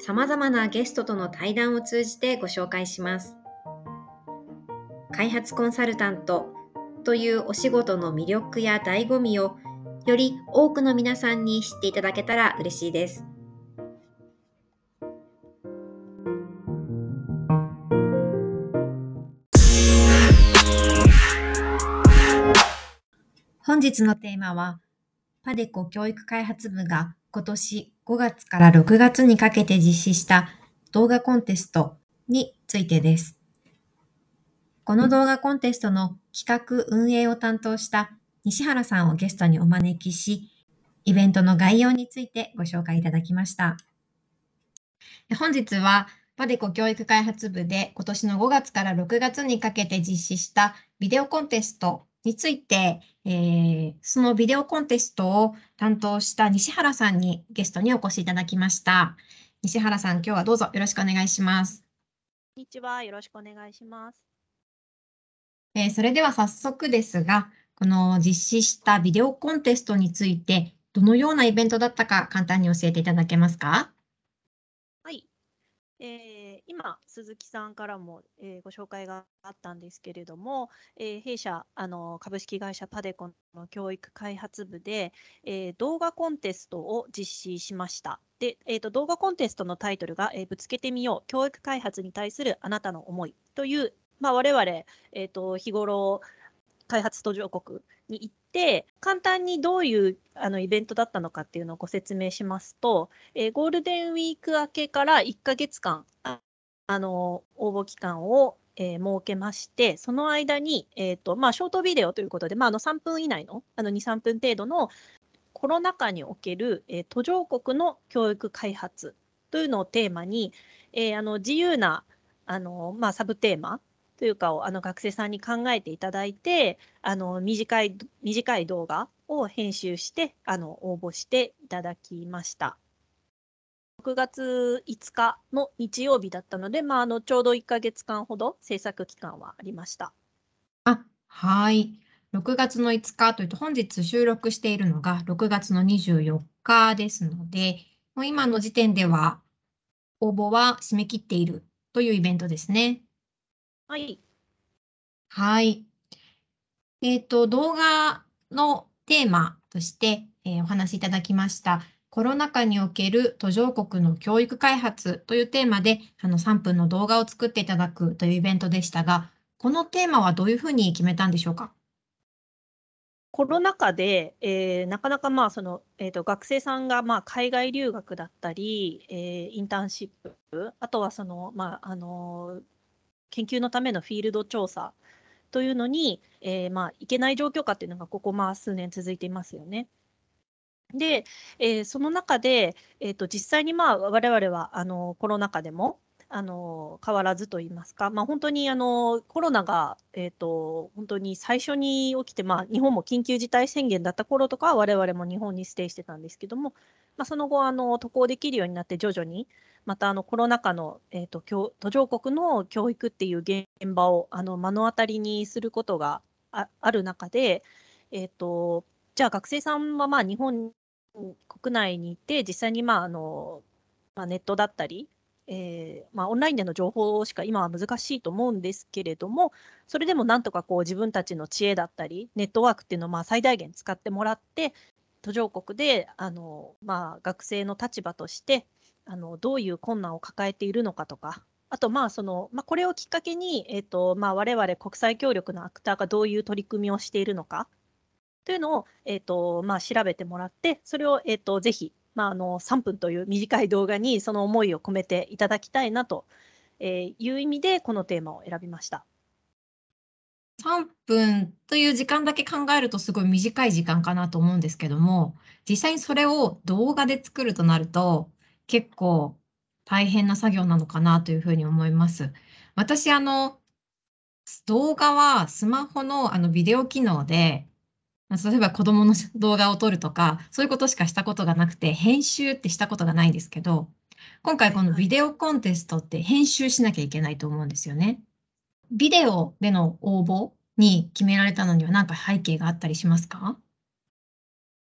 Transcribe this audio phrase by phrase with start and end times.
[0.00, 3.36] 様々なゲストとの対談を通じてご紹介します。
[5.12, 6.52] 開発コンサルタント
[7.04, 9.56] というお仕事の魅力や醍醐味を
[10.06, 13.24] より多くの皆さんに知っていただけたら嬉しいです。
[23.66, 24.78] 本日のテーマは、
[25.42, 30.50] パデコ教育開発部が今年5月から6月にかけて実施した
[30.92, 31.96] 動画コンテスト
[32.28, 33.36] についてです。
[34.84, 38.12] この動画コンテストの企画運営を担当した
[38.44, 40.48] 西原さんをゲストにお招きし、
[41.04, 43.78] イベントの概要についてご紹介いただきました。
[45.36, 59.16] 本日はパデコ教育開発部で今年の5月から6月にかけて実施したビデオコンテストについて、えー、そのビデオコンテストを担当した西原さんにゲストにお越しいただきました。
[59.62, 61.84] 西原さん、今日はどうぞよろしくお願いします。
[62.54, 64.22] こんにちは、よろしくお願いします。
[65.74, 73.90] えー、それでは早速ですが、この実施したビデオコンテストについて、どのようなイベントだったか簡単に教えていただけますか？
[75.02, 75.26] はい。
[75.98, 85.12] えー今、鈴木さんからも、えー、ご紹介があったんですけれども、えー、弊社あの株式会社パデコの教育開発部で、
[85.44, 88.20] えー、動画コンテストを実施しました。
[88.38, 96.22] で、えーと、動画コンテストのタイトルが、えー、ぶつけてみよう教育開発に対するあなたの思いという、まあ、我々、えーと日頃
[96.86, 106.04] 開発途上国に行って簡単にどういうあのイベントだったのかっていうのをご説明しますと、えー、ゴールデンウィーク明けから1ヶ月間
[106.88, 114.90] の応募期間を、えー、設けまして、その間に、えーとまあ、ショートビデオということで、まあ、あの3分以内のあの2、3分程度の
[115.52, 119.14] コロナ禍における、えー、途上国の教育開発
[119.50, 120.52] というのをテーマに、
[120.92, 122.04] えー、あの自由な
[122.46, 123.80] あの、まあ、サブテーマ
[124.16, 132.76] というかをあの学生さんに考えていただいてあの短い短い動画を編集してあの応募していただきました。
[134.04, 140.12] 6月5日の日曜日だったので、まあ、あのちょうど1か月間ほど制作期間はありました。
[140.84, 141.98] あはい。
[142.34, 147.78] 6月の5日というと、本日収録しているのが6月の24日ですので、
[148.14, 149.40] もう今の時点では
[150.20, 153.00] 応募は締め切っているというイベントですね。
[153.88, 154.20] はい。
[155.28, 155.86] はい。
[157.00, 161.82] えっ、ー、と、動画のテーマとして、えー、お話しいただきました
[162.14, 171.72] コロナ禍における途上国の教育開発というテーマであの3分の動画を作っていただくというイベントでしたが、このテーマはどういうふうに決めたんでしょうか？
[173.32, 182.60] コロナ禍で、えー、なかなかまあその、えーと、学生さんがまあ海外留学だったり、えー、インターンシップ、あとはその、まああの
[183.30, 184.92] 研究のためのフィールド調査
[185.50, 189.88] というのに、えー、まあ、いけない状況下っていうのがここまあ数年続いていますよね。
[190.94, 191.24] で、
[191.58, 195.98] えー、その中で、えーと、実際にまあ我々はあのコロナ禍でも
[196.28, 206.74] あの変わらずと言いますか、まあ、本当にあのコロナが、えーと、本当に最初に起きて、まあ、日本も緊急事態宣言だった頃とかは我々も日本にステイしてたんですけども、
[207.16, 209.46] まあ、その後あの渡航できるようになって徐々に
[209.86, 217.62] またあのコロナ禍の、えーと、途上国の教育っていう現場をあの目の当たりにすることがある中で、
[218.10, 220.72] えーとじゃあ学生さんはまあ日本
[221.48, 223.62] 国内にいて実際にまああの、
[224.14, 225.08] まあ、ネットだったり、
[225.46, 229.52] えーまあ、オンラインでの情報しか今は難しいと思うんですけれども
[229.86, 234.72] それでもなんとかこう自分たちの知恵だったりネットワークっていうのをまあ最大限使ってもらって
[235.22, 238.66] 途上国であの、まあ、学生の立場として
[239.06, 247.68] あのどういう困難を抱えているのかとかあとまあその、まあ、これをきっかけに、えーとまあ、我々国際協力のアクターがどういう取り組みをしているのか
[248.44, 256.26] というのを、えーとまあ、調べてもらってそれを、えーと、ぜひ、まあ、あの3分という短い動画にその思いを込めていただきたいなと
[256.80, 259.04] いう意味でこのテーマを選びました。
[260.62, 265.36] 3分という時間だけ考えるとすごい短い時間かなと思うんですけども
[265.68, 268.30] 実際にそれを動画で作るとなると
[268.68, 269.36] 結構
[269.84, 272.32] 大変な作業なのかなというふうに思います。
[272.76, 273.60] 私あの
[274.66, 277.66] 動画はスマホのあのビデオ機能で
[278.36, 283.88] 例えば子供の動画を撮るとかそういうことしかしたことがなくて編集ってしたことがないんですけど
[284.42, 288.20] 今回このビデオコンテストって編集しなきゃいけないと思うんですよね。
[288.90, 293.56] ビデオでの応募に決められたのには何か背景があったりしますか？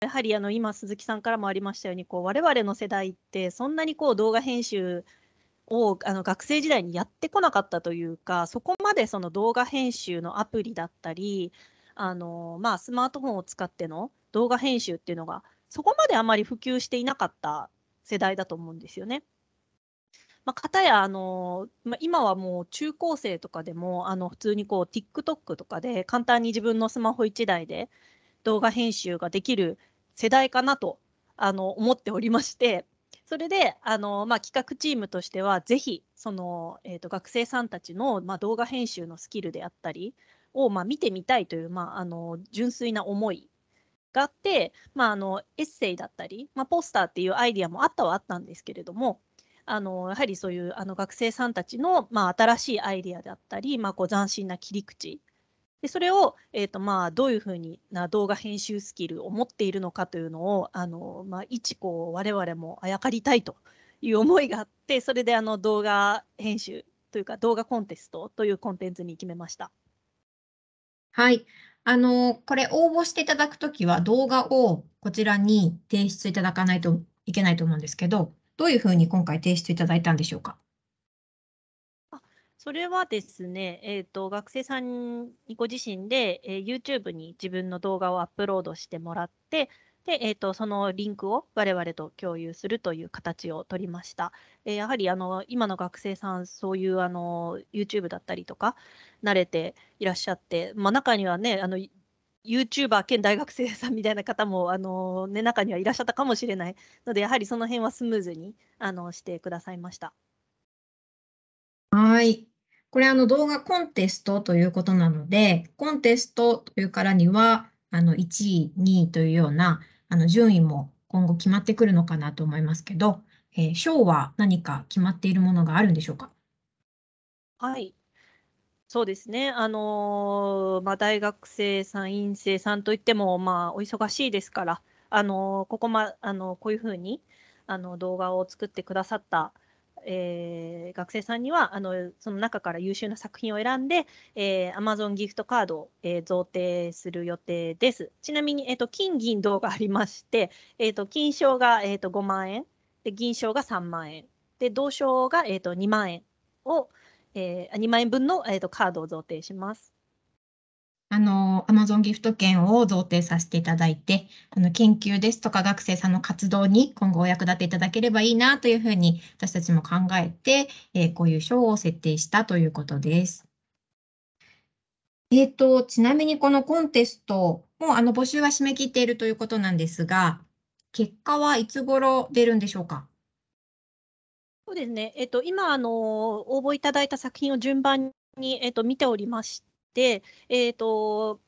[0.00, 5.04] やはりあの今鈴木さんからもありましたようにこう我々の世代ってそんなにこう動画編集
[5.68, 11.52] をあの学生時代にやってこなかったというかそこまでその動画編集のアプリだったり
[11.94, 17.70] あの、まあ、スマートフォンを使っての動画編集っていうのがそこまであまり普及していなかった
[18.04, 19.22] 世代だと思うんですよね。
[20.44, 27.88] まあ、かやあの、まあ、今はもう中高生とかでもあの普通にこう TikTok とかで簡単に自分のスマホ1台で
[28.42, 29.78] 動画編集ができる
[30.16, 30.98] 世代かなと
[31.36, 32.86] あの思っておりまして
[33.26, 40.14] それであの、まあ、企画チームとしてはぜひその、えーと、学生さんたちの、まあ、動画編集のスキルであったり
[40.54, 43.48] を、まあ、見てみたいという、まあ、あの純粋な思い
[44.12, 49.20] があって、まあ、あのエッセイだったり、まあ、ポスターっていうアイディアもあったはあったんですけれども
[49.64, 55.20] あのやはりそういうあの学生さんたちの、まあ、新しいアイディアだったり、まあ、こう斬新な切り口
[55.80, 63.56] でそれを、えーとまあ、どういうふうにな動画編集スキルを持っているのかというのをあの、まあ、一こう我々もあやかりたいと
[64.00, 69.70] いう思いがあってそれであの動画編集というか動画コンテストというコンテンツに決めました。
[71.12, 71.46] はい。
[71.84, 80.56] あの、これ応募していただくときは動画をこちらに提出いただかないといけないと思うんですけど、どういうふうに今回提出いただいたんでしょうか？
[82.12, 82.22] あ
[82.56, 89.68] それはですね、えーと、学生さんにご自身で、えー、YouTube に自分の動画をアップロードしてもらって、
[90.04, 94.32] で、えーと、そのリンクを我々と共有するという形を取りました。
[94.64, 98.76] えー、やはりあの今の学生さん、そういうあの YouTube だったりとか、
[99.22, 101.78] 慣れていらっしゃって、まあ、中にはね、あの
[102.44, 106.76] YouTuber 兼大学生さんみたいな方もあの、ね、中にはいらっしゃったかもしれない
[107.06, 110.12] ので、やはりその辺はスムーズにあのしてくださいました。
[111.92, 112.48] はい。
[112.90, 119.80] これあの動画コンテストということなので、コンテストというからには、あの1位、2位というような
[120.12, 123.22] あの順位も今後決まってくるのかなと思いますけど、
[123.56, 126.30] えー、賞は何か決まっているものがあるんでしょうか？
[127.56, 127.94] はい。
[128.88, 129.48] そうですね。
[129.48, 137.22] あのー、まあ、大学生さん、院生さんといっても、まあ、お忙しいですから、あのー、ここま、あのこういうふうに、
[137.66, 139.54] あの、動画を作ってくださった、
[140.04, 148.10] えー、学生さんには、あの、その中から優秀な作品を選んで、えー、Amazon ギフトカードを、えー、贈呈する予定です。
[148.22, 152.66] ちなみに、えっ、と、金、銀、銅がありまして、えっ、と、金賞が、えっ、と、5万円、
[153.04, 154.26] で、銀賞が3万円、
[154.58, 156.22] で、銅賞が、えっ、と、2万円
[156.64, 156.88] を、
[157.34, 160.01] えー、2万円分の、えーと、カードを贈呈します。
[161.14, 173.44] あの、Amazon ギフト券を贈呈させていただいて、あの、研究ですとか学生さんの活動に今後お役立ていただければいいなというふうに私たちも考えて、えー、こういう賞を設定したということです。
[175.30, 180.40] えっ、ー、と、ちなみにこのコンテストもうあの募集は締め切っているということなんですが、
[180.92, 183.06] 結果はいつ頃出るんでしょうか？
[184.66, 185.90] そうですね、えっと、今あの、
[186.56, 189.62] 応募いただいた作品を順番に、えっと、見ておりまし、
[190.00, 191.40] えっと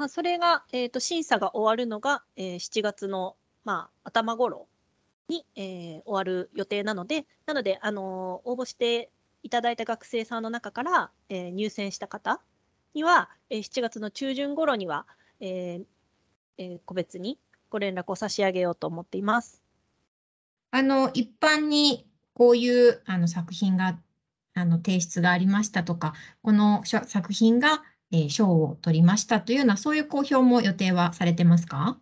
[0.00, 4.66] まあ、それが、えっと、審査が終わるのが、えー、7月の、まあ、頭頃
[5.28, 9.10] に、えー、終わる予定なので、なので、あの応募して
[9.42, 12.40] いただいた学生さんの中から、えー、入選した方
[12.94, 15.06] には、えー、7月の中旬頃には、
[15.38, 15.84] えー
[16.56, 19.62] えー、個別にご連絡を差し上げようと思っています。
[20.70, 23.98] あの一般にこういうあの作品があ
[24.54, 27.82] あの提出がありましたとか、この作品が
[28.28, 31.98] 賞、えを取りましたというような、そういう公表も予定はされてますか？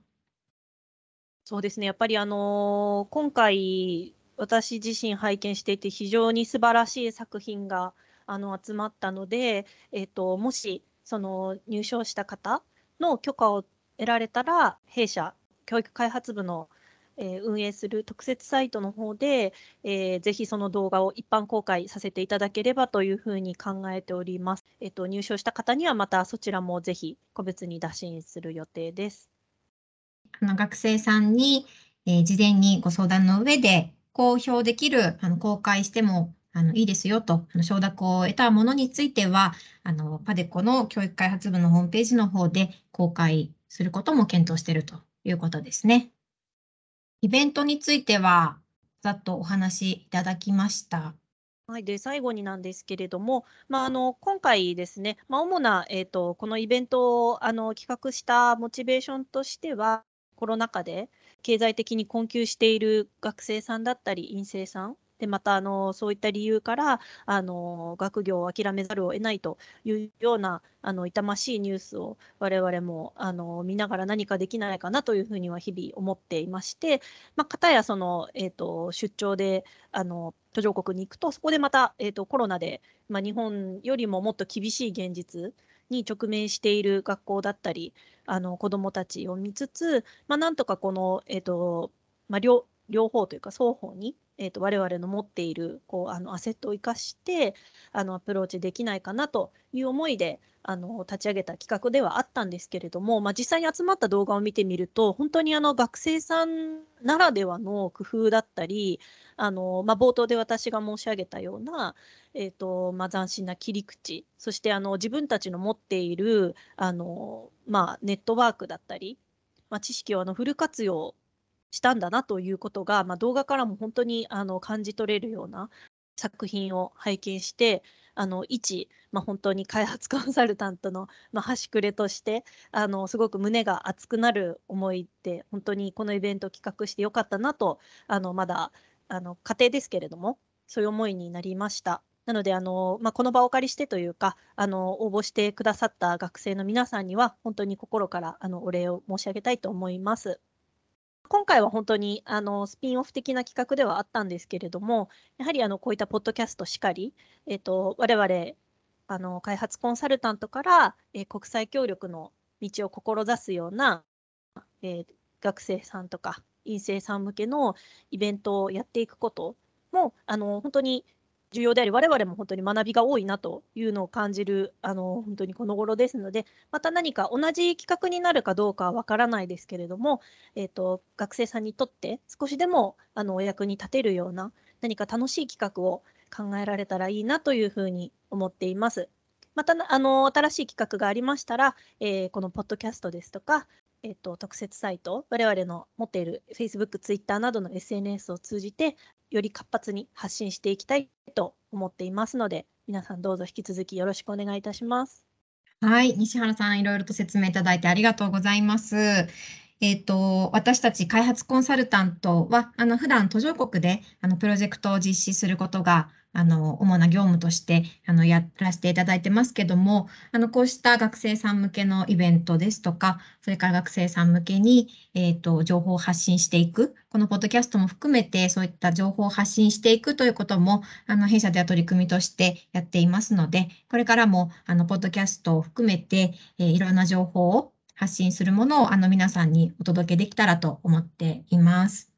[1.45, 7.93] そうですね、やっぱりあの今回、私自身拝見していて、非常に素晴らしい作品が
[8.27, 12.63] あの集まったので、えーと、もしその入賞した方
[13.01, 13.65] の許可を
[13.99, 15.35] 得られたら、弊社
[15.67, 16.69] 教育開発部の
[17.19, 24.65] え、運営する特設サイトの方で、えー、ぜひその動画を一般公開させていただければというふうに考えております。
[24.81, 29.29] えっ、ー、と、入賞した方にはまたそちらもぜひ個別に打診する予定です。
[30.41, 31.67] あの学生さんに、
[32.07, 46.11] えー、事前にご相談の上で公表できる、あの公開してもあのいいですよと、あの承諾を得たものについては、あのパデコの教育開発部のホームページの方で公開することも検討しているということですね。
[47.21, 48.61] イベントについては、
[49.01, 51.15] ざっとお話しいただきました。
[51.67, 60.05] はい、で最後になんですけれども、まあ、あの今回ですね、まあ、主な、えーと、このイベントをあの企画したモチベーションとしては、
[60.37, 61.11] コロナ禍で
[61.43, 77.03] 経済的に困窮している学生さんだったり、院生さんでまたあのそういった理由からあの学業を諦めざるを得ないというようなあの痛ましいニュースを我々もあの見ながら何かできないかなというふうには日々思っていまして、
[77.37, 85.53] まあ、片やその、えーと、出張であの途上国に行くとそこでまた、えーと、コロナで、まあ、日本よりももっと厳しい現実
[85.91, 87.95] に直面している学校だったり
[88.27, 91.91] あの子どもたちを見つつ、まあ、なんとかこの、えーと
[92.29, 97.55] まあ、両両方というか双方にえーと、我々の持っているこうあのアセットを生かして
[97.93, 109.01] あのアプローチできないかなという思いであの立ち上げた企画ではあったんですけれども、まあ、実際に集まった動画を見てみると本当にあの学生さんならではの工夫だったり
[109.37, 111.95] あの、まあ、冒頭で私が申し上げたような、
[112.35, 119.19] えーとまあ、斬新な切り口そしてあの自分たちの持っているあの、まあ、ネットワークだったり、
[119.71, 121.15] まあ、知識をあのフル活用
[121.71, 125.71] したんだなということが、まあ、動画からも本当にあの感じ取れるような
[126.17, 127.83] 作品を拝見して
[128.15, 138.73] あの一、まあ、本当に開発コンサルタントの、まあ、端くれとしてあのすごく胸が熱くなる思いで本当にこのイベントを企画してよかったなとあのまだ
[139.07, 142.03] あの家庭ですけれどもそういう思いになりました。
[142.27, 150.39] なのであの、まあ、この場をお借りしてというかあの応募してくださった学生の皆さんには本当に心からあのお礼を申し上げたいと思います。
[151.29, 157.13] 今回は本当にあのスピンオフ的な企画ではあったんですけれども、やはりあのこういったポッドキャストしかり、
[157.47, 158.53] えーと、我々
[159.09, 162.33] あの開発コンサルタントから、えー、国際協力の
[162.63, 164.05] 道を志すような、
[164.83, 165.07] えー、
[165.41, 167.75] 学生さんとか院生さん向けの
[168.11, 169.57] イベントをやっていくこと
[169.93, 171.05] もあの本当に
[171.53, 180.21] 重要であり、我々も本当に学びが多いなというのを感じる、あの本当にこの頃ですので、また何か同じ企画になるかどうかは分からないですけれども、
[180.55, 184.53] えーと、学生さんにとって少しでもあのお役に立てるような
[184.83, 186.03] 何か楽しい企画を
[186.35, 189.09] 考えられたらいいなというふうに思っています。
[189.55, 193.67] またあの新しい企画がありましたら、えー、このポッドキャストですとか、
[194.05, 198.97] えっと、特設サイト、我々の持っている Facebook、Twitter などの SNS を通じて、
[199.31, 205.27] より活発に発信していきたいと思っていますので、皆さんどうぞ引き続きよろしくお願いいたします。
[205.81, 208.97] はい、西原さん、いろいろと説明いただいてありがとうございます。
[209.81, 242.18] えっ、ー、と、私たち開発コンサルタントは、あの、普段途上国で、あの、プロジェクトを実施することがあの、主な業務として、あの、やらせていただいてますけども、あの、こうした学生さん向けのイベントですとか、それから学生さん向けに、えっ、ー、と、情報を発信していく、このポッドキャストも含めて、そういった情報を発信していくということも、あの、弊社では取り組みとしてやっていますので、これからも、あの、ポッドキャストを含めて、えー、いろんな情報を発信するものを、あの、皆さんにお届けできたらと思っています。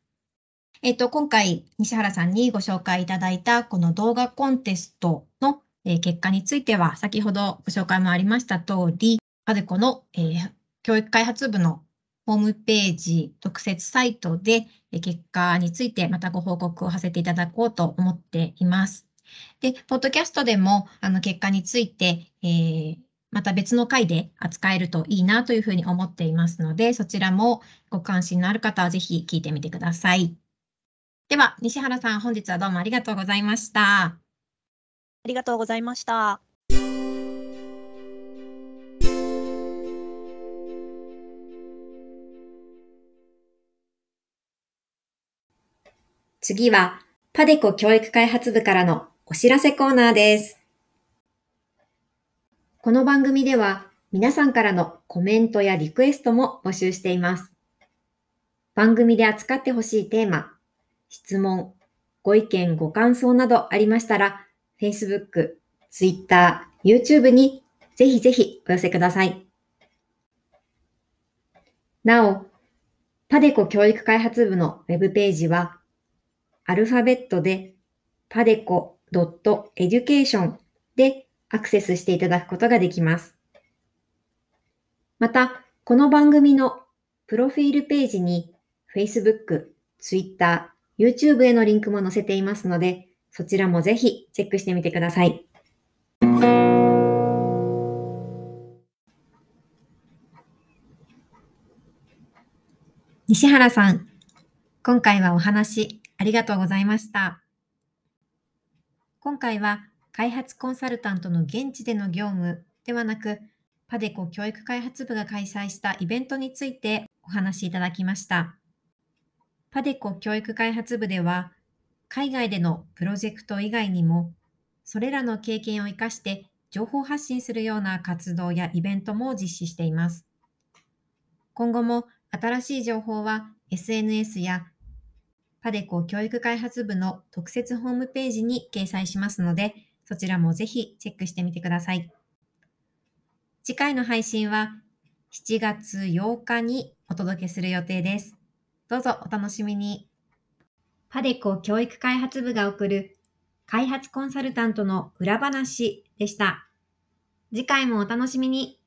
[0.82, 11.82] えっと、今回、西原さんにご紹介いただいたこの動画コンテストの、え、結果については、先ほどご紹介もありました通り、パデコの、えー、教育開発部の
[12.24, 19.06] ホームページ特設サイトで、え、結果についてまたご報告をさせていただこうと思っています。
[19.60, 22.96] で、ポッドキャストでもあの結果について、えー、
[23.30, 27.60] また別の回で扱えるといいなというふうに思っていますので、そちらも
[27.90, 30.34] ご関心のある方はぜひ聞いてみてください。
[31.30, 33.82] では、西原さん、本日はどうもありがとうございました。
[33.82, 34.18] あ
[35.26, 36.40] りがとうございました。
[46.40, 46.98] 次は、
[47.32, 50.58] パデコ教育開発部からのお知らせコーナーです。
[52.78, 57.52] この番組では、皆さんからのコメントやリクエストも募集しています。
[58.74, 60.56] 番組で扱ってほしいテーマ、
[61.10, 61.74] 質問、
[62.22, 64.46] ご意見、ご感想などありましたら、
[64.80, 65.56] Facebook、
[65.90, 67.64] Twitter、YouTube に
[67.96, 69.44] ぜひぜひお寄せください。
[72.04, 72.46] なお、
[73.28, 75.80] パデコ教育開発部のウェブページは、
[76.64, 77.74] アルファベットで
[78.28, 80.54] パデコ .education
[80.94, 83.36] でアクセスしていただくことができます。
[85.18, 86.82] また、この番組の
[87.26, 88.54] プロフィールページに
[88.94, 89.66] Facebook、
[89.98, 90.69] Twitter、
[91.00, 95.46] YouTube へのリンクも載せていますので、そちらもぜひチェックしてみてください。
[103.28, 104.06] 西原さん、
[104.82, 107.42] 今回はお話ありがとうございました。
[109.20, 113.40] 今回は開発コンサルタントの現地での業務ではなく、
[113.88, 118.59] パデコ教育開発部が開催したイベントについてお話しいただきました。
[119.70, 121.52] パデコ教育開発部では、
[122.08, 124.32] 海外でのプロジェクト以外にも、
[124.82, 130.26] それらの経験を活かして情報発信するような活動やイベントも実施しています。
[131.54, 134.66] 今後も新しい情報は SNS や
[135.62, 139.74] パデコ教育開発部の特設ホームページに掲載しますので、
[140.04, 142.10] そちらもぜひチェックしてみてください。
[143.62, 144.72] 次回の配信は
[145.30, 148.39] 7月8日にお届けする予定です。
[148.90, 150.08] どうぞお楽しみに。
[151.10, 153.16] パデコ教育開発部が送る
[153.64, 156.66] 開発コンサルタントの裏話でした。
[157.50, 158.79] 次回もお楽しみに。